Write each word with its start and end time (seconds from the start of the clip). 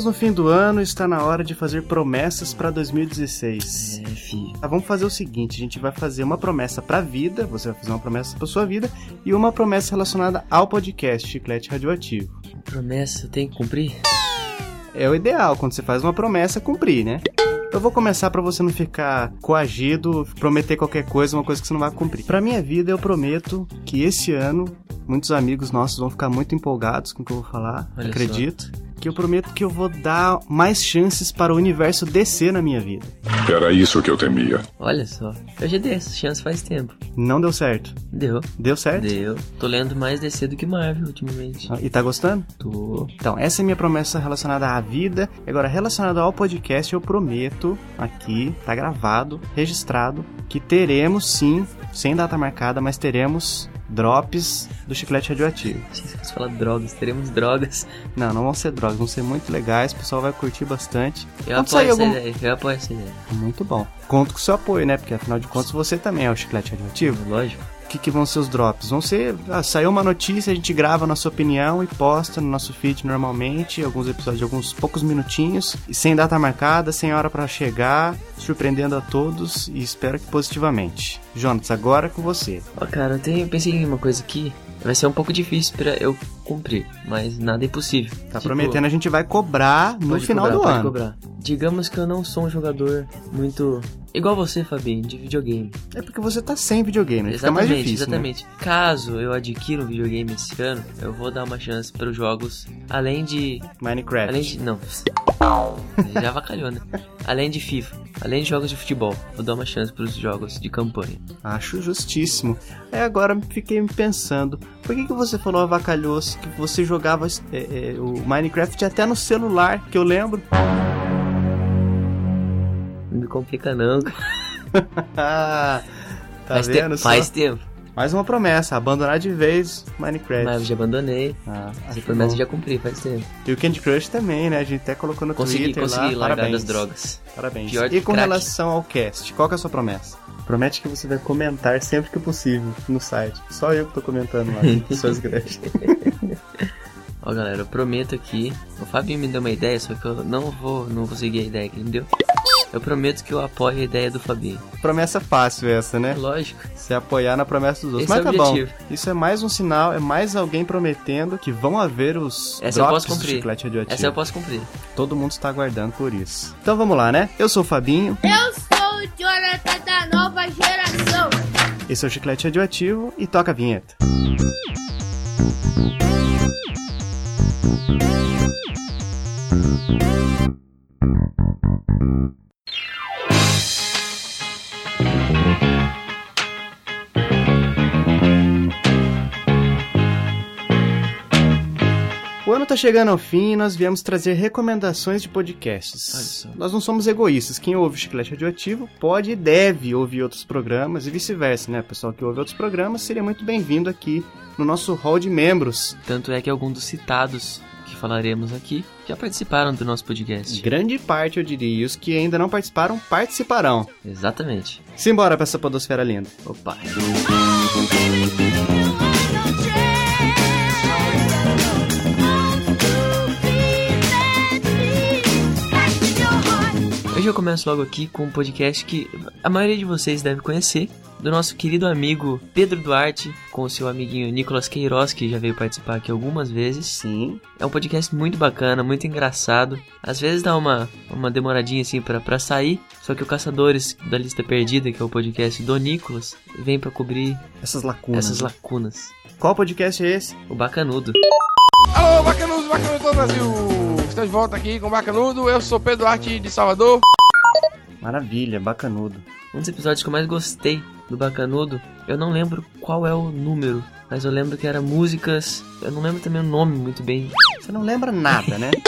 Estamos 0.00 0.16
no 0.16 0.18
fim 0.18 0.32
do 0.32 0.48
ano 0.48 0.80
está 0.80 1.06
na 1.06 1.22
hora 1.22 1.44
de 1.44 1.54
fazer 1.54 1.82
promessas 1.82 2.54
para 2.54 2.70
2016. 2.70 4.00
É, 4.02 4.08
fi. 4.08 4.50
Tá, 4.58 4.66
vamos 4.66 4.86
fazer 4.86 5.04
o 5.04 5.10
seguinte, 5.10 5.56
a 5.56 5.58
gente 5.58 5.78
vai 5.78 5.92
fazer 5.92 6.24
uma 6.24 6.38
promessa 6.38 6.80
pra 6.80 7.02
vida, 7.02 7.44
você 7.44 7.68
vai 7.70 7.78
fazer 7.78 7.92
uma 7.92 7.98
promessa 7.98 8.34
pra 8.34 8.46
sua 8.46 8.64
vida 8.64 8.90
e 9.26 9.34
uma 9.34 9.52
promessa 9.52 9.90
relacionada 9.90 10.42
ao 10.50 10.66
podcast 10.66 11.28
Chiclete 11.28 11.68
Radioativo. 11.68 12.32
Promessa 12.64 13.28
tem 13.28 13.46
que 13.46 13.58
cumprir? 13.58 13.92
É 14.94 15.06
o 15.06 15.14
ideal 15.14 15.54
quando 15.54 15.72
você 15.72 15.82
faz 15.82 16.02
uma 16.02 16.14
promessa 16.14 16.62
cumprir, 16.62 17.04
né? 17.04 17.20
Eu 17.70 17.78
vou 17.78 17.90
começar 17.90 18.30
pra 18.30 18.40
você 18.40 18.62
não 18.62 18.70
ficar 18.70 19.30
coagido, 19.42 20.26
prometer 20.38 20.78
qualquer 20.78 21.04
coisa, 21.04 21.36
uma 21.36 21.44
coisa 21.44 21.60
que 21.60 21.68
você 21.68 21.74
não 21.74 21.80
vai 21.80 21.90
cumprir. 21.90 22.24
Pra 22.24 22.40
minha 22.40 22.62
vida, 22.62 22.90
eu 22.90 22.98
prometo 22.98 23.68
que 23.84 24.02
esse 24.02 24.32
ano 24.32 24.64
muitos 25.06 25.30
amigos 25.30 25.70
nossos 25.70 25.98
vão 25.98 26.08
ficar 26.08 26.30
muito 26.30 26.54
empolgados 26.54 27.12
com 27.12 27.22
o 27.22 27.26
que 27.26 27.32
eu 27.32 27.42
vou 27.42 27.44
falar, 27.44 27.90
Olha 27.98 28.06
só. 28.06 28.10
Que 29.00 29.08
eu 29.08 29.12
prometo 29.14 29.52
que 29.54 29.64
eu 29.64 29.70
vou 29.70 29.88
dar 29.88 30.38
mais 30.48 30.84
chances 30.84 31.32
para 31.32 31.52
o 31.54 31.56
universo 31.56 32.04
descer 32.04 32.52
na 32.52 32.60
minha 32.60 32.80
vida. 32.80 33.06
Era 33.48 33.72
isso 33.72 34.02
que 34.02 34.10
eu 34.10 34.16
temia. 34.16 34.60
Olha 34.78 35.06
só. 35.06 35.32
Eu 35.60 35.68
já 35.68 35.78
dei 35.78 35.94
essa 35.94 36.10
chance 36.10 36.42
faz 36.42 36.60
tempo. 36.62 36.94
Não 37.16 37.40
deu 37.40 37.52
certo. 37.52 37.94
Deu. 38.12 38.40
Deu 38.58 38.76
certo? 38.76 39.02
Deu. 39.06 39.36
Tô 39.58 39.66
lendo 39.66 39.96
mais 39.96 40.20
DC 40.20 40.46
do 40.48 40.56
que 40.56 40.66
Marvel 40.66 41.06
ultimamente. 41.06 41.66
Ah, 41.72 41.78
E 41.80 41.88
tá 41.88 42.02
gostando? 42.02 42.44
Tô. 42.58 43.06
Então, 43.14 43.38
essa 43.38 43.60
é 43.60 43.62
a 43.62 43.64
minha 43.64 43.76
promessa 43.76 44.18
relacionada 44.18 44.68
à 44.68 44.80
vida. 44.80 45.28
Agora, 45.46 45.66
relacionada 45.66 46.20
ao 46.20 46.32
podcast, 46.32 46.92
eu 46.92 47.00
prometo 47.00 47.78
aqui, 47.96 48.54
tá 48.66 48.74
gravado, 48.74 49.40
registrado, 49.56 50.24
que 50.48 50.60
teremos 50.60 51.26
sim, 51.32 51.66
sem 51.92 52.14
data 52.14 52.36
marcada, 52.36 52.80
mas 52.80 52.98
teremos 52.98 53.69
drops 53.90 54.68
do 54.86 54.94
chiclete 54.94 55.28
radioativo. 55.30 55.80
Você 55.92 56.34
falar 56.34 56.48
drogas. 56.48 56.92
Teremos 56.94 57.28
drogas. 57.30 57.86
Não, 58.16 58.32
não 58.32 58.42
vão 58.44 58.54
ser 58.54 58.70
drogas, 58.72 58.96
vão 58.98 59.06
ser 59.06 59.22
muito 59.22 59.50
legais, 59.52 59.92
o 59.92 59.96
pessoal 59.96 60.22
vai 60.22 60.32
curtir 60.32 60.64
bastante. 60.64 61.26
Eu 61.46 61.56
Quando 61.56 61.66
apoio 61.66 61.82
essa 61.90 62.02
algum- 62.02 62.10
ideia. 62.16 62.34
Eu 62.42 62.52
apoio 62.54 62.76
essa 62.76 62.92
ideia. 62.92 63.12
Muito 63.32 63.64
bom. 63.64 63.86
Conto 64.08 64.32
com 64.32 64.38
o 64.38 64.42
seu 64.42 64.54
apoio, 64.54 64.86
né? 64.86 64.96
Porque 64.96 65.14
afinal 65.14 65.38
de 65.38 65.46
contas 65.46 65.70
você 65.70 65.96
também 65.96 66.26
é 66.26 66.30
o 66.30 66.36
chiclete 66.36 66.70
radioativo. 66.70 67.28
Lógico. 67.28 67.62
O 67.90 67.92
que, 67.92 67.98
que 67.98 68.10
vão 68.12 68.24
ser 68.24 68.38
os 68.38 68.48
drops? 68.48 68.90
Vão 68.90 69.00
ser. 69.00 69.34
Ah, 69.48 69.64
saiu 69.64 69.90
uma 69.90 70.04
notícia, 70.04 70.52
a 70.52 70.54
gente 70.54 70.72
grava 70.72 71.02
a 71.02 71.08
nossa 71.08 71.28
opinião 71.28 71.82
e 71.82 71.88
posta 71.88 72.40
no 72.40 72.46
nosso 72.46 72.72
feed 72.72 73.04
normalmente, 73.04 73.82
alguns 73.82 74.06
episódios 74.06 74.38
de 74.38 74.44
alguns 74.44 74.72
poucos 74.72 75.02
minutinhos, 75.02 75.74
e 75.88 75.92
sem 75.92 76.14
data 76.14 76.38
marcada, 76.38 76.92
sem 76.92 77.12
hora 77.12 77.28
pra 77.28 77.48
chegar, 77.48 78.14
surpreendendo 78.38 78.94
a 78.94 79.00
todos 79.00 79.66
e 79.66 79.80
espero 79.80 80.20
que 80.20 80.26
positivamente. 80.26 81.20
Jonas, 81.34 81.68
agora 81.72 82.06
é 82.06 82.10
com 82.10 82.22
você. 82.22 82.62
Ó, 82.80 82.86
cara, 82.86 83.14
eu, 83.14 83.18
tenho, 83.18 83.40
eu 83.40 83.48
pensei 83.48 83.72
em 83.72 83.84
uma 83.84 83.98
coisa 83.98 84.22
aqui. 84.22 84.52
Vai 84.84 84.94
ser 84.94 85.08
um 85.08 85.12
pouco 85.12 85.32
difícil 85.32 85.74
pra 85.76 85.90
eu 85.96 86.16
cumprir, 86.44 86.86
mas 87.08 87.38
nada 87.40 87.64
é 87.64 87.66
impossível. 87.66 88.16
Tá 88.30 88.38
Tipo, 88.38 88.54
prometendo, 88.54 88.84
a 88.84 88.88
gente 88.88 89.08
vai 89.08 89.24
cobrar 89.24 89.98
no 89.98 90.18
final 90.20 90.46
cobrar, 90.46 90.58
do 90.58 90.68
ano. 90.68 90.82
Cobrar. 90.84 91.16
Digamos 91.40 91.88
que 91.88 91.98
eu 91.98 92.06
não 92.06 92.22
sou 92.24 92.44
um 92.44 92.50
jogador 92.50 93.06
muito. 93.32 93.80
Igual 94.12 94.34
você, 94.34 94.64
Fabinho, 94.64 95.02
de 95.02 95.16
videogame. 95.16 95.70
É 95.94 96.02
porque 96.02 96.20
você 96.20 96.42
tá 96.42 96.56
sem 96.56 96.82
videogame, 96.82 97.32
fica 97.32 97.50
mais 97.50 97.66
Exatamente, 97.66 97.84
difícil. 97.84 98.06
né? 98.08 98.16
exatamente. 98.16 98.46
Caso 98.58 99.20
eu 99.20 99.32
adquira 99.32 99.82
um 99.82 99.86
videogame 99.86 100.32
esse 100.32 100.60
ano, 100.60 100.84
eu 101.00 101.12
vou 101.12 101.30
dar 101.30 101.44
uma 101.44 101.58
chance 101.58 101.92
para 101.92 102.08
os 102.08 102.16
jogos, 102.16 102.66
além 102.88 103.24
de. 103.24 103.60
Minecraft. 103.80 104.28
Além 104.30 104.42
de. 104.42 104.58
Não. 104.60 104.78
Já 106.20 106.28
avacalhou, 106.28 106.70
né? 106.70 106.80
Além 107.24 107.48
de 107.50 107.60
FIFA, 107.60 107.96
além 108.20 108.42
de 108.42 108.48
jogos 108.48 108.68
de 108.68 108.76
futebol, 108.76 109.14
vou 109.34 109.44
dar 109.44 109.54
uma 109.54 109.64
chance 109.64 109.92
para 109.92 110.04
os 110.04 110.14
jogos 110.14 110.58
de 110.60 110.68
campanha. 110.68 111.16
Acho 111.42 111.80
justíssimo. 111.80 112.56
Aí 112.92 113.00
agora 113.00 113.38
fiquei 113.48 113.80
me 113.80 113.88
pensando, 113.88 114.58
por 114.82 114.94
que, 114.94 115.06
que 115.06 115.12
você 115.12 115.38
falou 115.38 115.62
avacalhoso 115.62 116.38
que 116.38 116.48
você 116.58 116.84
jogava 116.84 117.26
é, 117.52 117.92
é, 117.96 118.00
o 118.00 118.26
Minecraft 118.26 118.84
até 118.84 119.06
no 119.06 119.14
celular, 119.16 119.88
que 119.90 119.96
eu 119.96 120.02
lembro? 120.02 120.42
Complica 123.30 123.74
não. 123.74 124.00
Tá 125.16 125.82
faz, 126.46 126.66
vendo 126.68 126.96
só? 126.98 127.08
faz 127.08 127.30
tempo. 127.30 127.60
Mais 127.96 128.14
uma 128.14 128.22
promessa, 128.24 128.76
abandonar 128.76 129.18
de 129.18 129.30
vez 129.30 129.84
Minecraft. 129.98 130.44
Mas 130.44 130.60
eu 130.60 130.64
já 130.64 130.74
abandonei. 130.74 131.34
Ah, 131.46 131.70
Essa 131.88 132.00
promessa 132.00 132.34
eu 132.34 132.38
já 132.38 132.46
cumpri, 132.46 132.78
faz 132.78 133.00
tempo. 133.00 133.24
E 133.46 133.52
o 133.52 133.56
Candy 133.56 133.80
Crush 133.80 134.08
também, 134.08 134.48
né? 134.48 134.58
A 134.58 134.64
gente 134.64 134.80
até 134.82 134.94
colocou 134.94 135.26
no 135.26 135.34
Consegui, 135.34 135.64
Twitter 135.64 135.82
consegui 135.82 136.14
lá. 136.14 136.28
largar 136.28 136.36
Parabéns. 136.36 136.52
das 136.52 136.64
drogas. 136.64 137.20
Parabéns. 137.34 137.70
Pior 137.70 137.92
e 137.92 138.00
com 138.00 138.12
crack. 138.12 138.20
relação 138.28 138.68
ao 138.70 138.82
cast, 138.84 139.32
qual 139.34 139.48
que 139.48 139.54
é 139.54 139.56
a 139.56 139.58
sua 139.58 139.70
promessa? 139.70 140.16
Promete 140.46 140.80
que 140.80 140.88
você 140.88 141.06
vai 141.08 141.18
comentar 141.18 141.80
sempre 141.82 142.10
que 142.10 142.18
possível 142.20 142.72
no 142.88 143.00
site. 143.00 143.40
Só 143.50 143.72
eu 143.74 143.86
que 143.86 143.94
tô 143.94 144.02
comentando 144.02 144.48
lá, 144.54 144.60
pessoas 144.88 145.18
grandes. 145.18 145.60
Ó, 147.22 147.34
galera, 147.34 147.58
eu 147.58 147.66
prometo 147.66 148.14
aqui. 148.14 148.52
O 148.80 148.86
Fabinho 148.86 149.18
me 149.18 149.28
deu 149.28 149.40
uma 149.40 149.50
ideia, 149.50 149.78
só 149.78 149.94
que 149.94 150.06
eu 150.06 150.24
não 150.24 150.50
vou, 150.50 150.88
não 150.88 151.04
vou 151.04 151.16
seguir 151.16 151.40
a 151.40 151.42
ideia 151.42 151.68
que 151.68 151.76
ele 151.76 151.84
me 151.84 151.90
deu. 151.90 152.06
Eu 152.72 152.80
prometo 152.80 153.24
que 153.24 153.32
eu 153.34 153.40
apoio 153.44 153.78
a 153.78 153.82
ideia 153.82 154.10
do 154.10 154.20
Fabinho. 154.20 154.58
Promessa 154.80 155.18
fácil 155.20 155.68
essa, 155.68 155.96
É 155.96 156.00
né? 156.00 156.14
lógico. 156.16 156.60
Se 156.76 156.94
apoiar 156.94 157.36
na 157.36 157.44
promessa 157.44 157.82
dos 157.86 157.94
outros. 157.94 158.02
Esse 158.02 158.10
Mas 158.10 158.20
é 158.20 158.22
tá 158.38 158.44
bom. 158.44 158.50
objetivo. 158.50 158.72
Isso 158.90 159.10
é 159.10 159.12
mais 159.12 159.42
um 159.42 159.48
sinal, 159.48 159.92
é 159.92 159.98
mais 159.98 160.36
alguém 160.36 160.64
prometendo 160.64 161.36
que 161.36 161.50
vão 161.50 161.78
haver 161.78 162.16
os 162.16 162.60
Essa 162.62 162.78
eu 162.80 162.84
drops 162.86 163.04
posso 163.04 163.08
do 163.08 163.14
cumprir. 163.20 163.36
chiclete 163.36 163.64
radioativo. 163.64 163.94
Essa 163.94 164.06
eu 164.06 164.12
posso 164.12 164.32
cumprir. 164.32 164.60
Todo 164.94 165.16
mundo 165.16 165.32
está 165.32 165.48
aguardando 165.48 165.92
por 165.92 166.14
isso. 166.14 166.54
Então 166.62 166.76
vamos 166.76 166.96
lá, 166.96 167.10
né? 167.10 167.28
Eu 167.38 167.48
sou 167.48 167.62
o 167.62 167.66
Fabinho, 167.66 168.16
Eu 168.22 168.52
sou 168.54 168.98
o 168.98 169.02
Jonathan 169.18 169.84
da 169.84 170.06
nova 170.18 170.42
geração. 170.48 171.28
esse 171.88 172.04
é 172.04 172.08
o 172.08 172.10
Chiclete 172.10 172.44
Radioativo 172.46 173.12
e 173.18 173.26
toca 173.26 173.50
a 173.50 173.54
vinheta. 173.54 173.96
O 180.42 180.54
ano 192.70 192.76
tá 192.76 192.76
chegando 192.76 193.08
ao 193.08 193.18
fim 193.18 193.52
e 193.52 193.56
nós 193.56 193.74
viemos 193.74 194.00
trazer 194.00 194.34
recomendações 194.34 195.22
de 195.22 195.28
podcasts. 195.28 196.46
Nós 196.56 196.72
não 196.72 196.80
somos 196.80 197.08
egoístas. 197.08 197.58
Quem 197.58 197.74
ouve 197.74 197.96
o 197.96 197.98
Chiclete 197.98 198.30
Radioativo 198.30 198.88
pode 199.00 199.32
e 199.32 199.36
deve 199.36 199.92
ouvir 199.92 200.22
outros 200.22 200.44
programas 200.44 201.06
e 201.06 201.10
vice-versa, 201.10 201.70
né? 201.70 201.80
O 201.80 201.84
pessoal 201.84 202.12
que 202.12 202.24
ouve 202.24 202.38
outros 202.38 202.56
programas 202.56 203.02
seria 203.02 203.22
muito 203.22 203.44
bem-vindo 203.44 203.90
aqui 203.90 204.24
no 204.56 204.64
nosso 204.64 204.94
hall 204.94 205.18
de 205.18 205.28
membros. 205.28 205.96
Tanto 206.06 206.30
é 206.30 206.40
que 206.40 206.48
alguns 206.48 206.74
dos 206.74 206.84
citados 206.84 207.60
que 207.86 207.96
falaremos 207.96 208.52
aqui 208.52 208.84
já 209.08 209.16
participaram 209.16 209.74
do 209.74 209.84
nosso 209.84 210.04
podcast. 210.04 210.62
Grande 210.62 210.96
parte, 210.96 211.38
eu 211.38 211.44
diria, 211.44 211.80
e 211.80 211.84
os 211.84 211.96
que 211.96 212.16
ainda 212.16 212.38
não 212.38 212.48
participaram, 212.48 213.00
participarão. 213.10 213.88
Exatamente. 214.04 214.80
Simbora 214.94 215.36
pra 215.36 215.42
essa 215.42 215.58
podosfera 215.58 216.04
linda. 216.04 216.30
Opa. 216.46 216.76
Eu 227.30 227.34
começo 227.34 227.70
logo 227.70 227.80
aqui 227.82 228.08
com 228.08 228.24
um 228.24 228.30
podcast 228.30 228.84
que 228.84 229.08
a 229.42 229.48
maioria 229.48 229.76
de 229.76 229.84
vocês 229.84 230.20
deve 230.20 230.40
conhecer, 230.40 230.90
do 231.20 231.30
nosso 231.30 231.54
querido 231.54 231.86
amigo 231.86 232.40
Pedro 232.52 232.80
Duarte, 232.82 233.32
com 233.52 233.62
o 233.62 233.70
seu 233.70 233.86
amiguinho 233.86 234.32
Nicolas 234.32 234.66
Queiroz, 234.66 235.12
que 235.12 235.28
já 235.28 235.38
veio 235.38 235.54
participar 235.54 235.96
aqui 235.96 236.10
algumas 236.10 236.50
vezes. 236.50 236.86
Sim. 236.86 237.40
É 237.58 237.64
um 237.64 237.70
podcast 237.70 238.12
muito 238.14 238.36
bacana, 238.36 238.82
muito 238.82 239.06
engraçado. 239.06 239.78
Às 240.02 240.18
vezes 240.20 240.42
dá 240.42 240.56
uma, 240.56 240.88
uma 241.08 241.30
demoradinha 241.30 241.82
assim 241.82 242.00
pra, 242.00 242.18
pra 242.20 242.38
sair. 242.38 242.80
Só 243.00 243.14
que 243.14 243.22
o 243.22 243.26
Caçadores 243.26 243.96
da 244.10 244.18
Lista 244.18 244.42
Perdida, 244.42 244.90
que 244.90 245.00
é 245.00 245.04
o 245.04 245.08
podcast 245.08 245.62
do 245.62 245.76
Nicolas, 245.76 246.36
vem 246.58 246.80
pra 246.80 246.90
cobrir 246.90 247.38
Essas 247.62 247.84
lacunas. 247.84 248.24
essas 248.24 248.40
lacunas. 248.40 249.10
Qual 249.38 249.54
podcast 249.54 250.04
é 250.04 250.16
esse? 250.16 250.34
O 250.48 250.54
Bacanudo. 250.54 251.12
Alô, 251.94 252.22
bacanudo, 252.24 252.68
bacanudo 252.68 253.04
do 253.04 253.14
Brasil! 253.14 253.54
Estou 254.08 254.24
de 254.24 254.30
volta 254.30 254.56
aqui 254.56 254.80
com 254.80 254.88
o 254.88 254.90
Bacanudo, 254.90 255.48
eu 255.48 255.60
sou 255.60 255.78
Pedro 255.78 256.06
Arte 256.06 256.40
de 256.40 256.50
Salvador. 256.50 257.00
Maravilha, 258.00 258.58
bacanudo. 258.60 259.16
Um 259.54 259.58
dos 259.58 259.68
episódios 259.68 260.02
que 260.02 260.08
eu 260.08 260.12
mais 260.12 260.26
gostei 260.26 260.82
do 261.08 261.16
Bacanudo, 261.16 261.80
eu 262.06 262.16
não 262.16 262.30
lembro 262.30 262.64
qual 262.80 263.04
é 263.06 263.12
o 263.12 263.30
número, 263.30 263.82
mas 264.08 264.24
eu 264.24 264.30
lembro 264.30 264.56
que 264.56 264.66
era 264.66 264.80
músicas. 264.80 265.62
Eu 265.82 265.90
não 265.90 266.00
lembro 266.00 266.20
também 266.20 266.40
o 266.40 266.44
nome 266.44 266.76
muito 266.76 267.02
bem. 267.02 267.30
Você 267.60 267.72
não 267.72 267.82
lembra 267.82 268.12
nada, 268.12 268.56
né? 268.58 268.70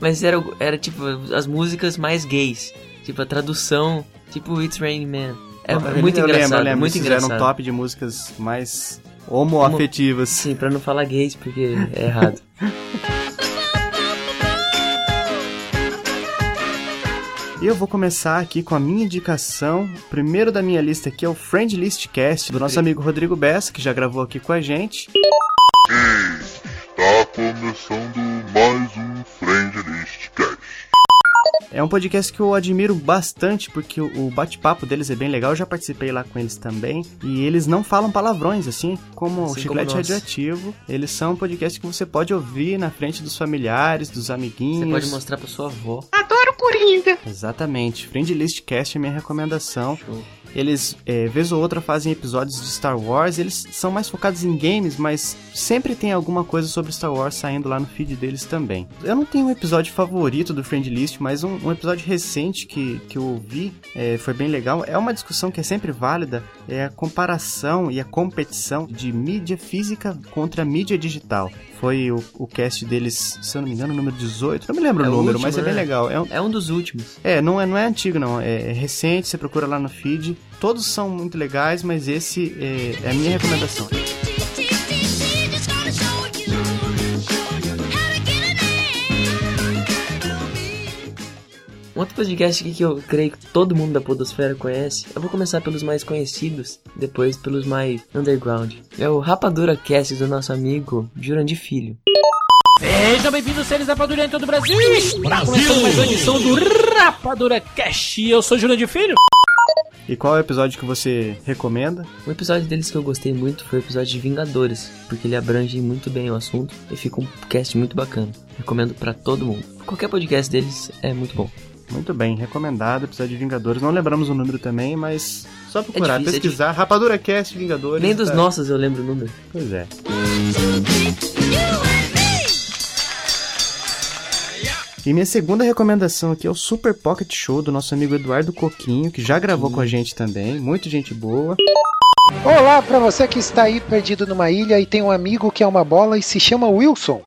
Mas 0.00 0.24
era, 0.24 0.42
era 0.58 0.76
tipo 0.76 1.00
as 1.32 1.46
músicas 1.46 1.96
mais 1.96 2.24
gays. 2.24 2.72
Tipo 3.04 3.22
a 3.22 3.26
tradução, 3.26 4.04
tipo 4.32 4.60
It's 4.60 4.78
Raining 4.78 5.06
Man. 5.06 5.36
É, 5.64 5.74
Eu 5.74 5.80
muito 5.80 6.16
lembro, 6.16 6.30
engraçado, 6.32 6.58
eu 6.58 6.64
lembro. 6.64 6.80
muito 6.80 6.92
fizeram 6.94 7.16
engraçado. 7.18 7.36
um 7.36 7.38
top 7.46 7.62
de 7.62 7.70
músicas 7.70 8.32
mais 8.36 9.00
homoafetivas. 9.28 10.28
Sim, 10.28 10.56
pra 10.56 10.70
não 10.70 10.80
falar 10.80 11.04
gays, 11.04 11.36
porque 11.36 11.76
é 11.94 12.06
errado. 12.06 12.40
E 17.62 17.66
eu 17.66 17.76
vou 17.76 17.86
começar 17.86 18.40
aqui 18.40 18.60
com 18.62 18.74
a 18.74 18.80
minha 18.80 19.04
indicação. 19.04 19.84
O 19.84 20.08
primeiro 20.10 20.50
da 20.50 20.60
minha 20.60 20.80
lista 20.80 21.08
aqui 21.08 21.24
é 21.24 21.28
o 21.28 21.34
Friend 21.34 21.76
List 21.76 22.08
Cast, 22.08 22.50
do 22.50 22.58
nosso 22.58 22.78
amigo 22.78 23.00
Rodrigo 23.00 23.36
Bessa, 23.36 23.72
que 23.72 23.80
já 23.80 23.92
gravou 23.92 24.20
aqui 24.20 24.40
com 24.40 24.52
a 24.52 24.60
gente. 24.60 25.08
Está 26.40 27.26
começando 27.32 28.16
mais 28.52 28.90
um 28.96 29.24
Friendlist 29.38 30.30
Cast. 30.34 30.58
É 31.70 31.82
um 31.82 31.88
podcast 31.88 32.32
que 32.32 32.40
eu 32.40 32.52
admiro 32.52 32.94
bastante 32.94 33.70
porque 33.70 33.98
o 34.00 34.26
o 34.26 34.30
bate-papo 34.30 34.84
deles 34.84 35.08
é 35.08 35.14
bem 35.14 35.30
legal. 35.30 35.52
Eu 35.52 35.56
já 35.56 35.64
participei 35.64 36.12
lá 36.12 36.22
com 36.24 36.38
eles 36.38 36.56
também. 36.56 37.02
E 37.22 37.44
eles 37.44 37.66
não 37.66 37.82
falam 37.82 38.10
palavrões, 38.10 38.66
assim 38.68 38.98
como 39.14 39.42
o 39.42 39.44
Assim 39.46 39.62
Chiclete 39.62 39.86
como. 39.86 39.96
Radioativo. 39.98 40.74
Eles 40.88 41.10
são 41.12 41.32
um 41.32 41.36
podcast 41.36 41.80
que 41.80 41.86
você 41.86 42.04
pode 42.04 42.34
ouvir 42.34 42.76
na 42.76 42.90
frente 42.90 43.22
dos 43.22 43.38
familiares, 43.38 44.10
dos 44.10 44.26
Você 44.26 44.32
amiguinhos. 44.32 44.90
pode 44.90 45.06
mostrar 45.06 45.38
pra 45.38 45.48
sua 45.48 45.66
avó. 45.66 46.04
Exatamente. 47.26 48.06
Friendlist 48.06 48.62
Cast 48.62 48.96
é 48.96 49.00
minha 49.00 49.12
recomendação. 49.12 49.96
Show. 49.96 50.22
Eles, 50.54 50.96
é, 51.06 51.26
vez 51.26 51.50
ou 51.50 51.60
outra, 51.60 51.80
fazem 51.80 52.12
episódios 52.12 52.60
de 52.60 52.68
Star 52.68 52.98
Wars. 52.98 53.38
Eles 53.38 53.66
são 53.72 53.90
mais 53.90 54.08
focados 54.08 54.44
em 54.44 54.56
games, 54.56 54.96
mas 54.96 55.36
sempre 55.54 55.94
tem 55.94 56.12
alguma 56.12 56.44
coisa 56.44 56.68
sobre 56.68 56.92
Star 56.92 57.12
Wars 57.12 57.34
saindo 57.34 57.68
lá 57.68 57.80
no 57.80 57.86
feed 57.86 58.14
deles 58.16 58.44
também. 58.44 58.86
Eu 59.02 59.16
não 59.16 59.24
tenho 59.24 59.46
um 59.46 59.50
episódio 59.50 59.92
favorito 59.92 60.52
do 60.52 60.62
Friend 60.62 60.88
List, 60.90 61.18
mas 61.20 61.42
um, 61.42 61.58
um 61.64 61.72
episódio 61.72 62.06
recente 62.06 62.66
que, 62.66 63.00
que 63.08 63.16
eu 63.16 63.24
ouvi 63.24 63.72
é, 63.94 64.18
foi 64.18 64.34
bem 64.34 64.48
legal. 64.48 64.84
É 64.86 64.96
uma 64.98 65.14
discussão 65.14 65.50
que 65.50 65.60
é 65.60 65.62
sempre 65.62 65.90
válida, 65.90 66.44
é 66.68 66.84
a 66.84 66.90
comparação 66.90 67.90
e 67.90 67.98
a 67.98 68.04
competição 68.04 68.86
de 68.86 69.10
mídia 69.10 69.56
física 69.56 70.18
contra 70.32 70.64
mídia 70.64 70.98
digital. 70.98 71.50
Foi 71.82 72.12
o, 72.12 72.22
o 72.34 72.46
cast 72.46 72.84
deles, 72.84 73.40
se 73.42 73.58
eu 73.58 73.60
não 73.60 73.68
me 73.68 73.74
engano, 73.74 73.92
o 73.92 73.96
número 73.96 74.14
18. 74.16 74.68
Não 74.68 74.76
me 74.76 74.80
lembro 74.80 75.04
É 75.04 75.08
o 75.08 75.10
o 75.10 75.16
número, 75.16 75.36
último, 75.36 75.42
mas 75.48 75.58
é 75.58 75.62
bem 75.62 75.74
né? 75.74 75.80
legal. 75.80 76.08
É 76.08 76.20
um, 76.20 76.26
É 76.30 76.40
um 76.40 76.48
dos 76.48 76.70
últimos. 76.70 77.18
é, 77.24 77.42
não 77.42 77.60
é, 77.60 77.66
não 77.66 77.76
é 77.76 77.84
antigo, 77.86 78.20
não. 78.20 78.40
É, 78.40 78.70
é 78.70 78.72
recente, 78.72 79.26
você 79.26 79.36
procura 79.36 79.66
lá 79.66 79.80
no 79.80 79.88
feed. 79.88 80.38
Todos 80.60 80.86
são 80.86 81.10
muito 81.10 81.36
legais, 81.36 81.82
mas 81.82 82.06
esse 82.06 82.56
é, 82.60 83.08
é 83.08 83.10
a 83.10 83.14
minha 83.14 83.32
recomendação. 83.32 83.88
Podcast 92.22 92.62
aqui 92.62 92.72
que 92.72 92.84
eu 92.84 93.02
creio 93.08 93.32
que 93.32 93.46
todo 93.46 93.74
mundo 93.74 93.94
da 93.94 94.00
Podosfera 94.00 94.54
conhece. 94.54 95.06
Eu 95.12 95.20
vou 95.20 95.28
começar 95.28 95.60
pelos 95.60 95.82
mais 95.82 96.04
conhecidos, 96.04 96.78
depois 96.94 97.36
pelos 97.36 97.66
mais 97.66 98.00
underground. 98.14 98.74
É 98.96 99.08
o 99.08 99.18
Rapadura 99.18 99.76
Cast 99.76 100.14
do 100.14 100.28
nosso 100.28 100.52
amigo 100.52 101.10
Jurandir 101.20 101.58
Filho. 101.58 101.96
Sejam 102.78 103.32
bem-vindos, 103.32 103.66
seres 103.66 103.88
Rapadura 103.88 104.24
em 104.24 104.28
todo 104.28 104.44
o 104.44 104.46
Brasil! 104.46 104.76
Começando 105.44 105.82
mais 105.82 105.94
uma 105.96 106.06
edição 106.06 106.40
do 106.40 106.54
Rapadura 106.94 107.60
Cast. 107.60 108.22
Eu 108.24 108.40
sou 108.40 108.56
de 108.56 108.86
Filho. 108.86 109.16
E 110.08 110.14
qual 110.14 110.36
é 110.36 110.38
o 110.38 110.42
episódio 110.42 110.78
que 110.78 110.86
você 110.86 111.36
recomenda? 111.44 112.06
Um 112.24 112.30
episódio 112.30 112.68
deles 112.68 112.88
que 112.88 112.96
eu 112.96 113.02
gostei 113.02 113.34
muito 113.34 113.64
foi 113.64 113.80
o 113.80 113.82
episódio 113.82 114.12
de 114.12 114.20
Vingadores, 114.20 114.92
porque 115.08 115.26
ele 115.26 115.34
abrange 115.34 115.80
muito 115.80 116.08
bem 116.08 116.30
o 116.30 116.36
assunto 116.36 116.72
e 116.88 116.96
fica 116.96 117.20
um 117.20 117.26
cast 117.48 117.76
muito 117.76 117.96
bacana. 117.96 118.30
Recomendo 118.56 118.94
pra 118.94 119.12
todo 119.12 119.44
mundo. 119.44 119.64
Qualquer 119.84 120.08
podcast 120.08 120.52
deles 120.52 120.92
é 121.02 121.12
muito 121.12 121.34
bom. 121.34 121.50
Muito 121.90 122.14
bem, 122.14 122.34
recomendado, 122.36 123.04
episódio 123.04 123.32
de 123.36 123.36
Vingadores. 123.42 123.82
Não 123.82 123.90
lembramos 123.90 124.28
o 124.28 124.34
número 124.34 124.58
também, 124.58 124.96
mas 124.96 125.46
só 125.70 125.82
procurar, 125.82 126.18
difícil, 126.18 126.38
é 126.38 126.40
pesquisar. 126.40 126.72
Rapadura 126.72 127.18
Cast 127.18 127.56
Vingadores. 127.56 128.02
Nem 128.02 128.14
dos 128.14 128.30
tá- 128.30 128.34
nossos 128.34 128.68
eu 128.70 128.76
lembro 128.76 129.02
o 129.02 129.06
número. 129.06 129.30
Pois 129.52 129.72
é. 129.72 129.86
E 135.04 135.12
minha 135.12 135.26
segunda 135.26 135.64
recomendação 135.64 136.30
aqui 136.32 136.46
é 136.46 136.50
o 136.50 136.54
Super 136.54 136.94
Pocket 136.94 137.34
Show 137.34 137.60
do 137.60 137.72
nosso 137.72 137.92
amigo 137.92 138.14
Eduardo 138.14 138.52
Coquinho, 138.52 139.10
que 139.10 139.20
já 139.20 139.38
gravou 139.38 139.70
com 139.70 139.80
a 139.80 139.86
gente 139.86 140.14
também. 140.14 140.60
Muito 140.60 140.88
gente 140.88 141.12
boa. 141.12 141.56
Olá 142.44 142.80
para 142.80 143.00
você 143.00 143.26
que 143.26 143.38
está 143.40 143.64
aí 143.64 143.80
perdido 143.80 144.26
numa 144.26 144.50
ilha 144.50 144.78
e 144.80 144.86
tem 144.86 145.02
um 145.02 145.10
amigo 145.10 145.50
que 145.50 145.62
é 145.62 145.66
uma 145.66 145.84
bola 145.84 146.16
e 146.16 146.22
se 146.22 146.38
chama 146.38 146.68
Wilson. 146.68 147.20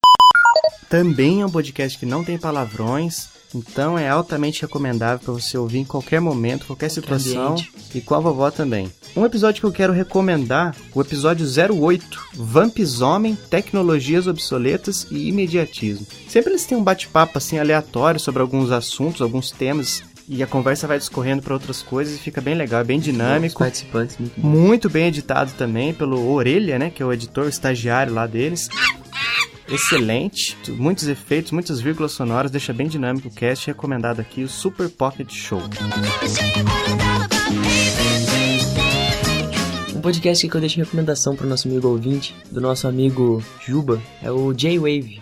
Também 0.90 1.42
é 1.42 1.46
um 1.46 1.50
podcast 1.50 2.00
que 2.00 2.06
não 2.06 2.24
tem 2.24 2.38
palavrões, 2.38 3.28
então 3.54 3.98
é 3.98 4.10
altamente 4.10 4.62
recomendável 4.62 5.20
para 5.20 5.34
você 5.34 5.58
ouvir 5.58 5.80
em 5.80 5.86
qualquer 5.86 6.20
momento, 6.20 6.66
qualquer 6.66 6.90
situação 6.90 7.54
ambiente. 7.54 7.72
e 7.94 8.02
com 8.02 8.16
a 8.16 8.20
vovó 8.20 8.50
também. 8.52 8.92
Um 9.16 9.26
episódio 9.26 9.62
que 9.62 9.66
eu 9.66 9.72
quero 9.72 9.94
recomendar, 9.94 10.76
o 10.94 11.02
episódio 11.02 11.46
08, 11.48 12.20
Vamps 12.34 13.00
Homem, 13.02 13.36
Tecnologias 13.50 14.28
Obsoletas 14.28 15.08
e 15.10 15.30
Imediatismo. 15.30 16.06
Sempre 16.28 16.52
eles 16.52 16.66
têm 16.66 16.78
um 16.78 16.84
bate-papo 16.84 17.38
assim 17.38 17.58
aleatório 17.58 18.20
sobre 18.20 18.42
alguns 18.42 18.72
assuntos, 18.72 19.22
alguns 19.22 19.52
temas, 19.52 20.04
e 20.28 20.42
a 20.42 20.48
conversa 20.48 20.88
vai 20.88 20.98
discorrendo 20.98 21.44
para 21.44 21.54
outras 21.54 21.82
coisas 21.84 22.16
e 22.16 22.18
fica 22.18 22.42
bem 22.42 22.56
legal, 22.56 22.82
é 22.82 22.84
bem 22.84 22.98
Os 22.98 23.04
dinâmico. 23.06 23.60
participantes 23.60 24.18
muito 24.18 24.42
bom. 24.42 24.48
Muito 24.48 24.90
bem 24.90 25.06
editado 25.08 25.52
também 25.58 25.94
pelo 25.94 26.34
Orelha, 26.34 26.80
né? 26.80 26.90
Que 26.90 27.04
é 27.04 27.06
o 27.06 27.14
editor, 27.14 27.46
o 27.46 27.50
estagiário 27.50 28.12
lá 28.14 28.26
deles. 28.26 28.68
Excelente, 29.68 30.56
muitos 30.72 31.08
efeitos, 31.08 31.52
muitas 31.52 31.82
vírgulas 31.82 32.12
sonoras, 32.12 32.52
deixa 32.52 32.72
bem 32.72 32.88
dinâmico 32.88 33.30
o 33.30 33.32
cast. 33.32 33.66
Recomendado 33.68 34.20
aqui 34.20 34.44
o 34.44 34.48
Super 34.48 34.90
Pocket 34.90 35.32
Show. 35.34 35.62
Um 39.96 40.02
podcast 40.02 40.48
que 40.48 40.56
eu 40.56 40.62
deixo 40.62 40.80
em 40.80 40.84
recomendação 40.84 41.36
pro 41.36 41.48
nosso 41.48 41.68
amigo 41.68 41.88
ouvinte, 41.88 42.36
do 42.52 42.62
nosso 42.62 42.88
amigo 42.88 43.44
Juba, 43.66 44.00
é 44.22 44.30
o 44.30 44.54
J-Wave. 44.54 45.20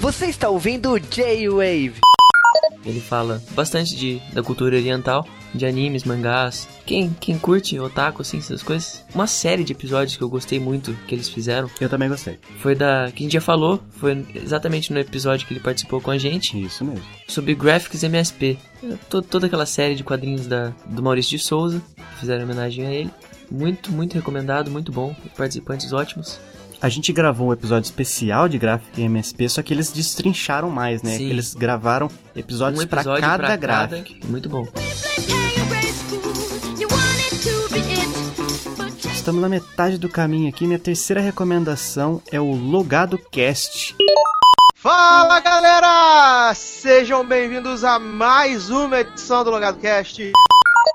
Você 0.00 0.26
está 0.26 0.48
ouvindo 0.48 0.96
J-Wave. 1.00 2.00
Ele 2.86 3.00
fala 3.00 3.42
bastante 3.50 3.96
de, 3.96 4.22
da 4.32 4.42
cultura 4.42 4.76
oriental, 4.76 5.26
de 5.54 5.64
animes, 5.66 6.04
mangás. 6.04 6.68
Quem, 6.84 7.10
quem 7.20 7.38
curte 7.38 7.78
otaku, 7.78 8.22
assim, 8.22 8.38
essas 8.38 8.62
coisas. 8.62 9.04
Uma 9.14 9.26
série 9.26 9.64
de 9.64 9.72
episódios 9.72 10.16
que 10.16 10.22
eu 10.22 10.28
gostei 10.28 10.58
muito 10.60 10.92
que 11.06 11.14
eles 11.14 11.28
fizeram 11.28 11.70
Eu 11.80 11.88
também 11.88 12.08
gostei. 12.08 12.38
foi 12.60 12.74
da. 12.74 13.10
que 13.14 13.22
a 13.22 13.24
gente 13.24 13.32
já 13.32 13.40
falou, 13.40 13.82
foi 13.92 14.24
exatamente 14.34 14.92
no 14.92 14.98
episódio 14.98 15.46
que 15.46 15.52
ele 15.52 15.60
participou 15.60 16.00
com 16.00 16.10
a 16.10 16.18
gente, 16.18 16.60
Isso 16.60 16.84
mesmo. 16.84 17.02
sobre 17.26 17.54
Graphics 17.54 18.02
MSP. 18.02 18.58
To- 19.10 19.22
toda 19.22 19.46
aquela 19.46 19.66
série 19.66 19.94
de 19.94 20.04
quadrinhos 20.04 20.46
da, 20.46 20.72
do 20.86 21.02
Maurício 21.02 21.36
de 21.36 21.42
Souza, 21.42 21.82
fizeram 22.20 22.44
homenagem 22.44 22.86
a 22.86 22.92
ele. 22.92 23.10
Muito, 23.50 23.90
muito 23.90 24.14
recomendado, 24.14 24.70
muito 24.70 24.92
bom. 24.92 25.16
Participantes 25.36 25.92
ótimos. 25.92 26.38
A 26.80 26.88
gente 26.88 27.12
gravou 27.12 27.48
um 27.48 27.52
episódio 27.52 27.86
especial 27.86 28.48
de 28.48 28.56
gráfico 28.56 29.00
em 29.00 29.04
MSP, 29.06 29.48
só 29.48 29.62
que 29.62 29.74
eles 29.74 29.90
destrincharam 29.90 30.70
mais, 30.70 31.02
né? 31.02 31.16
Sim. 31.16 31.28
Eles 31.28 31.52
gravaram 31.52 32.08
episódios 32.36 32.82
um 32.82 32.86
pra 32.86 33.00
episódio 33.00 33.20
cada 33.22 33.46
pra 33.46 33.56
gráfico. 33.56 34.26
Muito 34.26 34.48
bom. 34.48 34.66
Estamos 39.12 39.42
na 39.42 39.48
metade 39.48 39.98
do 39.98 40.08
caminho 40.08 40.48
aqui. 40.48 40.66
Minha 40.66 40.78
terceira 40.78 41.20
recomendação 41.20 42.22
é 42.30 42.40
o 42.40 42.52
Logado 42.52 43.18
Cast. 43.30 43.96
Fala 44.76 45.40
galera! 45.40 46.54
Sejam 46.54 47.26
bem-vindos 47.26 47.82
a 47.82 47.98
mais 47.98 48.70
uma 48.70 49.00
edição 49.00 49.42
do 49.42 49.50
Logado 49.50 49.78
Cast. 49.80 50.32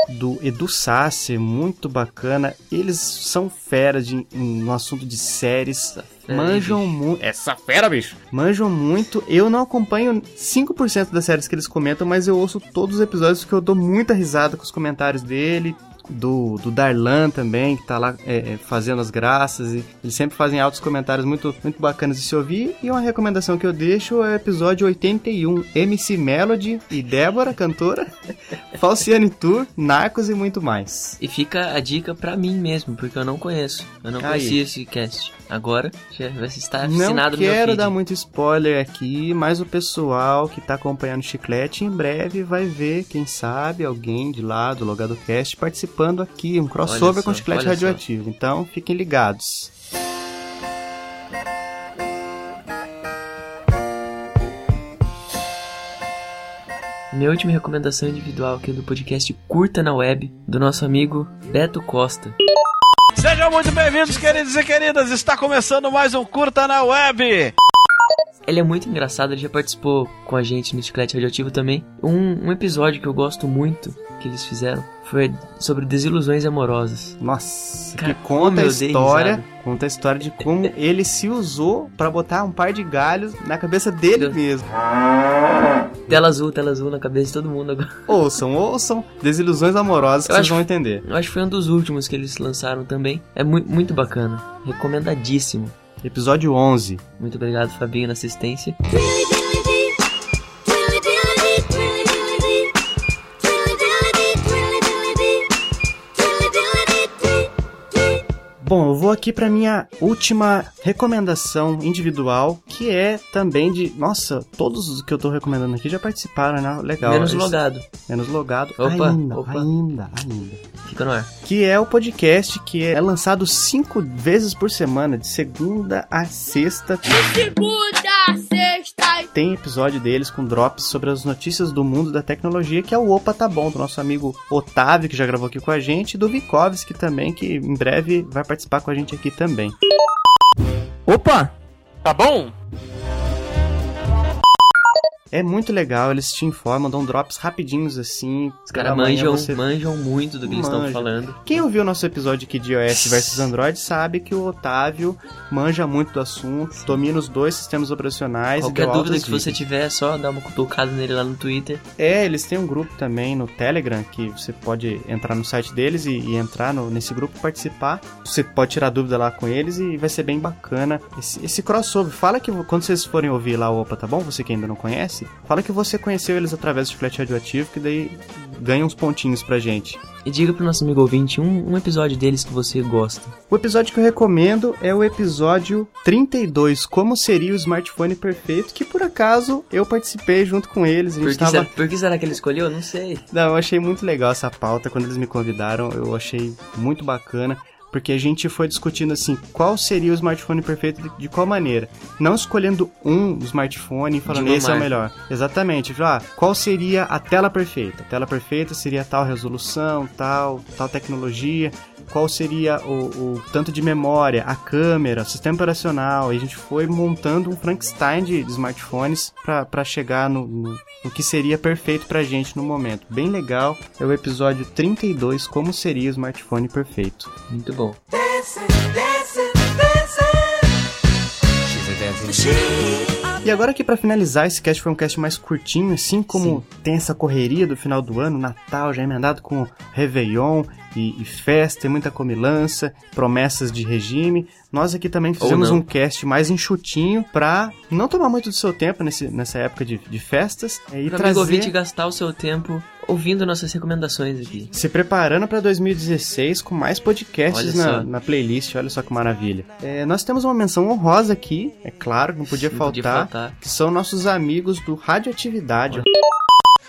Do 0.09 0.37
Edu 0.41 0.67
Sasser, 0.67 1.39
muito 1.39 1.87
bacana. 1.87 2.53
Eles 2.71 2.97
são 2.99 3.49
feras 3.49 4.05
de, 4.05 4.25
em- 4.33 4.61
no 4.61 4.71
assunto 4.73 5.05
de 5.05 5.17
séries. 5.17 5.97
fera, 6.25 6.37
manjam 6.37 6.85
muito. 6.85 7.23
Essa 7.23 7.55
fera, 7.55 7.89
bicho! 7.89 8.15
Manjam 8.31 8.69
muito. 8.69 9.23
Eu 9.27 9.49
não 9.49 9.61
acompanho 9.61 10.21
5% 10.21 11.11
das 11.11 11.25
séries 11.25 11.47
que 11.47 11.55
eles 11.55 11.67
comentam, 11.67 12.05
mas 12.07 12.27
eu 12.27 12.37
ouço 12.37 12.59
todos 12.59 12.97
os 12.97 13.01
episódios 13.01 13.39
porque 13.43 13.55
eu 13.55 13.61
dou 13.61 13.75
muita 13.75 14.13
risada 14.13 14.57
com 14.57 14.63
os 14.63 14.71
comentários 14.71 15.21
dele. 15.21 15.75
Do, 16.09 16.57
do 16.61 16.69
Darlan 16.69 17.29
também, 17.29 17.77
que 17.77 17.87
tá 17.87 17.97
lá 17.97 18.13
é, 18.25 18.35
é, 18.55 18.57
fazendo 18.57 18.99
as 18.99 19.09
graças. 19.09 19.71
E 19.73 19.85
eles 20.03 20.13
sempre 20.13 20.35
fazem 20.35 20.59
altos 20.59 20.81
comentários 20.81 21.25
muito, 21.25 21.55
muito 21.63 21.79
bacanas 21.81 22.17
de 22.17 22.23
se 22.23 22.35
ouvir. 22.35 22.75
E 22.83 22.91
uma 22.91 22.99
recomendação 22.99 23.57
que 23.57 23.65
eu 23.65 23.71
deixo 23.71 24.21
é 24.21 24.31
o 24.31 24.35
episódio 24.35 24.85
81, 24.85 25.63
MC 25.73 26.17
Melody 26.17 26.77
e 26.91 27.01
Débora, 27.01 27.53
cantora. 27.53 28.05
Falciane 28.77 29.29
Tour, 29.29 29.65
Narcos 29.75 30.29
e 30.29 30.33
muito 30.33 30.61
mais. 30.61 31.17
E 31.21 31.27
fica 31.27 31.73
a 31.73 31.79
dica 31.79 32.13
pra 32.13 32.35
mim 32.35 32.55
mesmo, 32.55 32.95
porque 32.95 33.17
eu 33.17 33.25
não 33.25 33.37
conheço. 33.37 33.85
Eu 34.03 34.11
não 34.11 34.19
Aí. 34.19 34.25
conhecia 34.25 34.63
esse 34.63 34.85
cast. 34.85 35.33
Agora 35.49 35.91
já 36.11 36.29
vai 36.29 36.47
estar 36.47 36.89
Não 36.89 37.03
assinado 37.03 37.37
meu 37.37 37.51
quero 37.51 37.75
dar 37.75 37.89
muito 37.89 38.13
spoiler 38.13 38.81
aqui, 38.81 39.33
mas 39.33 39.59
o 39.59 39.65
pessoal 39.65 40.47
que 40.47 40.61
tá 40.61 40.75
acompanhando 40.75 41.21
o 41.21 41.23
Chiclete 41.23 41.83
em 41.85 41.89
breve 41.89 42.43
vai 42.43 42.65
ver, 42.65 43.03
quem 43.03 43.25
sabe, 43.25 43.83
alguém 43.85 44.31
de 44.31 44.41
lá 44.41 44.73
do 44.73 44.85
Logado 44.85 45.15
Cast 45.27 45.55
participando 45.57 46.21
aqui, 46.21 46.59
um 46.59 46.67
crossover 46.67 47.15
Olha 47.17 47.23
com 47.23 47.31
o 47.31 47.33
só, 47.33 47.37
Chiclete 47.37 47.67
olha 47.67 47.77
só. 47.77 47.85
Radioativo. 47.85 48.29
Então, 48.29 48.65
fiquem 48.65 48.95
ligados. 48.95 49.72
Minha 57.15 57.29
última 57.29 57.51
recomendação 57.51 58.09
individual 58.09 58.55
aqui 58.55 58.71
é 58.71 58.73
do 58.73 58.83
podcast 58.83 59.35
Curta 59.47 59.83
na 59.83 59.93
Web, 59.93 60.33
do 60.47 60.59
nosso 60.59 60.83
amigo 60.83 61.27
Beto 61.51 61.81
Costa. 61.81 62.33
Sejam 63.15 63.51
muito 63.51 63.71
bem-vindos, 63.71 64.17
queridos 64.17 64.55
e 64.55 64.63
queridas. 64.63 65.11
Está 65.11 65.37
começando 65.37 65.91
mais 65.91 66.13
um 66.15 66.25
Curta 66.25 66.67
na 66.67 66.83
Web. 66.83 67.53
Ele 68.45 68.59
é 68.59 68.63
muito 68.63 68.89
engraçado, 68.89 69.31
ele 69.31 69.41
já 69.41 69.49
participou 69.49 70.09
com 70.25 70.35
a 70.35 70.43
gente 70.43 70.75
no 70.75 70.83
Chiclete 70.83 71.13
Radioativo 71.13 71.49
também. 71.49 71.85
Um, 72.01 72.47
um 72.47 72.51
episódio 72.51 72.99
que 72.99 73.07
eu 73.07 73.13
gosto 73.13 73.47
muito, 73.47 73.95
que 74.19 74.27
eles 74.27 74.43
fizeram 74.43 74.83
foi 75.05 75.31
sobre 75.59 75.85
desilusões 75.85 76.45
amorosas. 76.45 77.17
Nossa, 77.21 77.95
Cara, 77.95 78.13
que 78.13 78.21
conta 78.23 78.61
a 78.61 78.65
história, 78.65 79.43
conta 79.63 79.85
a 79.85 79.87
história 79.87 80.19
de 80.19 80.31
como 80.31 80.65
ele 80.75 81.05
se 81.05 81.29
usou 81.29 81.89
pra 81.95 82.09
botar 82.11 82.43
um 82.43 82.51
par 82.51 82.73
de 82.73 82.83
galhos 82.83 83.33
na 83.47 83.57
cabeça 83.57 83.91
dele 83.91 84.29
Deus. 84.29 84.33
mesmo. 84.35 84.67
Tela 86.09 86.27
azul, 86.27 86.51
tela 86.51 86.71
azul 86.71 86.89
na 86.91 86.99
cabeça 86.99 87.27
de 87.27 87.33
todo 87.33 87.49
mundo 87.49 87.71
agora. 87.71 87.89
Ouçam, 88.07 88.53
ouçam, 88.55 89.03
desilusões 89.21 89.75
amorosas 89.75 90.25
que 90.27 90.31
Eu 90.31 90.35
vocês 90.35 90.45
acho- 90.45 90.53
vão 90.53 90.61
entender. 90.61 91.03
Eu 91.07 91.15
acho 91.15 91.27
que 91.29 91.33
foi 91.33 91.43
um 91.43 91.49
dos 91.49 91.69
últimos 91.69 92.07
que 92.07 92.15
eles 92.15 92.37
lançaram 92.37 92.83
também. 92.85 93.21
É 93.35 93.43
mu 93.43 93.63
muito 93.65 93.93
bacana. 93.93 94.41
Recomendadíssimo. 94.65 95.71
Episódio 96.03 96.53
11. 96.53 96.99
Muito 97.19 97.35
obrigado, 97.35 97.69
Fabinho, 97.79 98.07
na 98.07 98.13
assistência. 98.13 98.75
Bom, 108.73 108.87
eu 108.89 108.95
vou 108.95 109.11
aqui 109.11 109.31
pra 109.31 109.51
minha 109.51 109.87
última 110.01 110.65
recomendação 110.81 111.77
individual, 111.83 112.59
que 112.65 112.89
é 112.89 113.19
também 113.31 113.71
de. 113.71 113.93
Nossa, 113.95 114.43
todos 114.57 114.89
os 114.89 115.03
que 115.03 115.13
eu 115.13 115.17
tô 115.19 115.29
recomendando 115.29 115.75
aqui 115.75 115.87
já 115.87 115.99
participaram, 115.99 116.59
né? 116.59 116.81
Legal. 116.81 117.13
Menos 117.13 117.29
Esse- 117.29 117.37
logado. 117.37 117.79
Menos 118.09 118.27
logado. 118.29 118.73
Opa, 118.73 119.09
ainda, 119.11 119.37
opa. 119.39 119.51
ainda, 119.51 120.09
ainda. 120.19 120.55
Fica 120.87 121.05
no 121.05 121.11
ar. 121.11 121.23
Que 121.45 121.63
é 121.63 121.79
o 121.79 121.85
podcast 121.85 122.59
que 122.61 122.83
é 122.83 122.99
lançado 122.99 123.45
cinco 123.45 124.01
vezes 124.01 124.55
por 124.55 124.71
semana, 124.71 125.19
de 125.19 125.27
segunda 125.27 126.07
a 126.09 126.25
sexta. 126.25 126.99
Segunda, 127.03 127.13
sexta 127.31 128.07
e 128.07 128.12
Tem 129.33 129.53
episódio 129.53 129.99
deles 129.99 130.29
com 130.29 130.45
drops 130.45 130.85
sobre 130.85 131.09
as 131.09 131.25
notícias 131.25 131.71
do 131.71 131.83
mundo 131.83 132.11
da 132.11 132.21
tecnologia, 132.21 132.83
que 132.83 132.93
é 132.93 132.97
o 132.97 133.09
Opa 133.09 133.33
Tá 133.33 133.47
Bom, 133.47 133.71
do 133.71 133.79
nosso 133.79 133.99
amigo 133.99 134.35
Otávio, 134.49 135.09
que 135.09 135.17
já 135.17 135.25
gravou 135.25 135.47
aqui 135.47 135.59
com 135.59 135.71
a 135.71 135.79
gente, 135.79 136.13
e 136.13 136.17
do 136.19 136.29
Vikovski 136.29 136.93
também, 136.93 137.33
que 137.33 137.55
em 137.55 137.73
breve 137.73 138.21
vai 138.29 138.43
participar 138.43 138.81
com 138.81 138.91
a 138.91 138.95
gente 138.95 139.15
aqui 139.15 139.31
também. 139.31 139.73
Opa! 141.07 141.51
Tá 142.03 142.13
bom? 142.13 142.51
É 145.35 145.41
muito 145.41 145.73
legal, 145.73 146.11
eles 146.11 146.31
te 146.31 146.45
informam, 146.45 146.89
dão 146.91 147.03
drops 147.03 147.37
rapidinhos 147.37 147.97
assim. 147.97 148.51
Os 148.63 148.71
caras 148.71 148.91
manjam, 148.95 149.31
você- 149.35 149.55
manjam 149.55 149.97
muito 149.97 150.37
do 150.37 150.47
que 150.47 150.53
eles 150.53 150.65
estão 150.67 150.91
falando. 150.91 151.35
Quem 151.43 151.59
ouviu 151.59 151.83
nosso 151.83 152.05
episódio 152.05 152.47
aqui 152.47 152.59
de 152.59 152.73
iOS 152.73 153.07
versus 153.09 153.39
Android 153.39 153.79
sabe 153.79 154.19
que 154.19 154.35
o 154.35 154.45
Otávio 154.45 155.17
manja 155.51 155.87
muito 155.87 156.13
do 156.13 156.19
assunto, 156.19 156.85
domina 156.85 157.17
os 157.17 157.27
dois 157.27 157.55
sistemas 157.55 157.89
operacionais. 157.89 158.63
Qualquer 158.63 158.85
dúvida 158.87 159.19
que 159.19 159.31
você 159.31 159.51
tiver, 159.51 159.85
é 159.85 159.89
só 159.89 160.17
dar 160.17 160.29
uma 160.29 160.41
cutucada 160.41 160.91
nele 160.91 161.13
lá 161.13 161.23
no 161.23 161.35
Twitter. 161.35 161.79
É, 161.97 162.23
eles 162.25 162.43
têm 162.43 162.57
um 162.59 162.67
grupo 162.67 162.93
também 162.97 163.35
no 163.35 163.47
Telegram 163.47 164.03
que 164.03 164.29
você 164.29 164.53
pode 164.53 165.01
entrar 165.07 165.33
no 165.35 165.43
site 165.43 165.73
deles 165.73 166.05
e, 166.05 166.11
e 166.11 166.35
entrar 166.35 166.73
no- 166.73 166.91
nesse 166.91 167.13
grupo 167.13 167.35
e 167.37 167.41
participar. 167.41 167.99
Você 168.23 168.43
pode 168.43 168.71
tirar 168.71 168.91
dúvida 168.91 169.17
lá 169.17 169.31
com 169.31 169.47
eles 169.47 169.79
e 169.79 169.97
vai 169.97 170.09
ser 170.09 170.21
bem 170.23 170.37
bacana 170.39 171.01
esse, 171.17 171.43
esse 171.43 171.63
crossover. 171.63 172.11
Fala 172.13 172.39
que 172.39 172.51
quando 172.65 172.83
vocês 172.83 173.03
forem 173.03 173.31
ouvir 173.31 173.57
lá 173.57 173.71
o 173.71 173.81
Opa, 173.81 173.95
tá 173.95 174.05
bom? 174.05 174.19
Você 174.19 174.43
que 174.43 174.53
ainda 174.53 174.67
não 174.67 174.75
conhece, 174.75 175.22
fala 175.47 175.63
que 175.63 175.71
você 175.71 175.97
conheceu 175.97 176.37
eles 176.37 176.53
através 176.53 176.87
do 176.87 176.93
chiclete 176.93 177.19
radioativo, 177.19 177.69
que 177.71 177.79
daí 177.79 178.11
ganha 178.59 178.85
uns 178.85 178.93
pontinhos 178.93 179.43
pra 179.43 179.59
gente. 179.59 179.99
E 180.25 180.31
diga 180.31 180.53
pro 180.53 180.63
nosso 180.63 180.85
amigo 180.85 181.01
ouvinte 181.01 181.41
um, 181.41 181.71
um 181.71 181.77
episódio 181.77 182.15
deles 182.15 182.45
que 182.45 182.53
você 182.53 182.81
gosta. 182.81 183.21
O 183.49 183.55
episódio 183.55 183.93
que 183.93 183.99
eu 183.99 184.03
recomendo 184.03 184.73
é 184.81 184.95
o 184.95 185.03
episódio 185.03 185.87
32, 186.05 186.85
Como 186.85 187.17
Seria 187.17 187.51
o 187.51 187.55
Smartphone 187.57 188.15
Perfeito, 188.15 188.73
que 188.73 188.85
por 188.85 189.03
acaso 189.03 189.65
eu 189.71 189.85
participei 189.85 190.45
junto 190.45 190.69
com 190.69 190.85
eles. 190.85 191.17
Por 191.17 191.29
que, 191.29 191.37
tava... 191.37 191.51
será, 191.51 191.65
por 191.65 191.87
que 191.89 191.97
será 191.97 192.17
que 192.17 192.23
ele 192.23 192.31
escolheu? 192.31 192.69
Não 192.69 192.81
sei. 192.81 193.19
Não, 193.33 193.49
eu 193.49 193.55
achei 193.55 193.79
muito 193.79 194.05
legal 194.05 194.31
essa 194.31 194.49
pauta. 194.49 194.89
Quando 194.89 195.05
eles 195.05 195.17
me 195.17 195.27
convidaram, 195.27 195.89
eu 195.91 196.15
achei 196.15 196.53
muito 196.77 197.03
bacana. 197.03 197.57
Porque 197.93 198.11
a 198.11 198.17
gente 198.17 198.49
foi 198.49 198.67
discutindo 198.67 199.13
assim, 199.13 199.37
qual 199.53 199.77
seria 199.77 200.11
o 200.11 200.15
smartphone 200.15 200.63
perfeito 200.63 200.99
de, 200.99 201.11
de 201.15 201.29
qual 201.29 201.45
maneira? 201.45 201.87
Não 202.19 202.33
escolhendo 202.33 202.89
um 203.05 203.37
smartphone 203.43 204.17
e 204.17 204.19
falando 204.19 204.47
esse 204.47 204.69
é 204.69 204.73
o 204.73 204.79
melhor. 204.79 205.13
Exatamente. 205.29 205.93
Ah, 206.01 206.19
qual 206.35 206.55
seria 206.55 207.03
a 207.03 207.19
tela 207.19 207.51
perfeita? 207.51 208.01
A 208.01 208.05
tela 208.05 208.25
perfeita 208.25 208.73
seria 208.73 209.05
tal 209.05 209.23
resolução, 209.23 210.09
tal, 210.17 210.59
tal 210.75 210.89
tecnologia. 210.89 211.71
Qual 212.11 212.27
seria 212.27 212.79
o, 212.79 213.35
o 213.35 213.43
tanto 213.51 213.71
de 213.71 213.81
memória, 213.81 214.43
a 214.43 214.55
câmera, 214.55 215.21
o 215.21 215.25
sistema 215.25 215.55
operacional. 215.55 216.33
E 216.33 216.37
a 216.37 216.39
gente 216.39 216.55
foi 216.55 216.87
montando 216.87 217.49
um 217.49 217.55
Frankenstein 217.55 218.23
de, 218.23 218.43
de 218.43 218.51
smartphones 218.51 219.33
para 219.43 219.83
chegar 219.83 220.29
no, 220.29 220.47
no, 220.47 220.79
no 221.03 221.11
que 221.11 221.23
seria 221.23 221.57
perfeito 221.57 222.05
pra 222.05 222.23
gente 222.23 222.55
no 222.55 222.63
momento. 222.63 223.05
Bem 223.09 223.29
legal. 223.29 223.77
É 223.99 224.05
o 224.05 224.11
episódio 224.11 224.65
32, 224.65 225.47
como 225.47 225.73
seria 225.73 226.09
o 226.09 226.11
smartphone 226.11 226.67
perfeito. 226.67 227.31
Muito 227.49 227.73
bom. 227.73 227.95
E 233.45 233.51
agora 233.51 233.71
aqui 233.71 233.83
pra 233.83 233.97
finalizar, 233.97 234.47
esse 234.47 234.61
cast 234.61 234.81
foi 234.81 234.91
um 234.91 234.95
cast 234.95 235.19
mais 235.19 235.37
curtinho, 235.37 235.93
assim 235.93 236.23
como 236.23 236.65
tem 236.81 236.95
essa 236.95 237.13
correria 237.13 237.67
do 237.67 237.75
final 237.75 238.01
do 238.01 238.21
ano, 238.21 238.39
Natal 238.39 238.93
já 238.93 239.03
emendado 239.03 239.41
com 239.41 239.67
Réveillon 239.91 240.63
e, 240.95 241.21
e 241.21 241.25
festa, 241.25 241.81
tem 241.81 241.91
muita 241.91 242.11
comilança, 242.11 242.93
promessas 243.13 243.71
de 243.71 243.83
regime. 243.83 244.47
Nós 244.71 244.95
aqui 244.95 245.09
também 245.09 245.33
fizemos 245.33 245.69
um 245.69 245.81
cast 245.81 246.25
mais 246.25 246.49
enxutinho 246.49 247.23
pra 247.31 247.71
não 247.91 248.07
tomar 248.07 248.29
muito 248.29 248.49
do 248.49 248.55
seu 248.55 248.73
tempo 248.73 249.03
nesse, 249.03 249.27
nessa 249.27 249.59
época 249.59 249.85
de, 249.85 249.97
de 249.97 250.19
festas 250.19 250.81
é, 250.91 250.95
e 250.95 251.01
amigo 251.01 251.17
trazer... 251.17 251.39
ouvinte 251.39 251.69
gastar 251.69 252.07
o 252.07 252.11
seu 252.11 252.33
tempo 252.33 252.81
ouvindo 253.07 253.45
nossas 253.45 253.71
recomendações 253.71 254.39
aqui. 254.39 254.69
Se 254.71 254.89
preparando 254.89 255.47
para 255.47 255.59
2016 255.59 256.61
com 256.61 256.73
mais 256.73 256.99
podcasts 256.99 257.77
Olha 257.79 257.91
na, 257.91 258.03
na 258.03 258.21
playlist, 258.21 258.75
olha 258.75 258.89
só 258.89 259.01
que 259.01 259.13
maravilha. 259.13 259.65
É, 259.81 260.05
nós 260.05 260.23
temos 260.23 260.43
uma 260.43 260.53
menção 260.53 260.89
honrosa 260.89 261.33
aqui, 261.33 261.73
é 261.83 261.91
claro, 261.91 262.35
não 262.37 262.45
podia, 262.45 262.69
Não 262.69 262.77
faltar, 262.77 262.93
podia 262.93 263.03
faltar. 263.03 263.57
que 263.59 263.69
são 263.69 263.91
nossos 263.91 264.25
amigos 264.25 264.79
do 264.79 264.95
Radioatividade. 264.95 266.01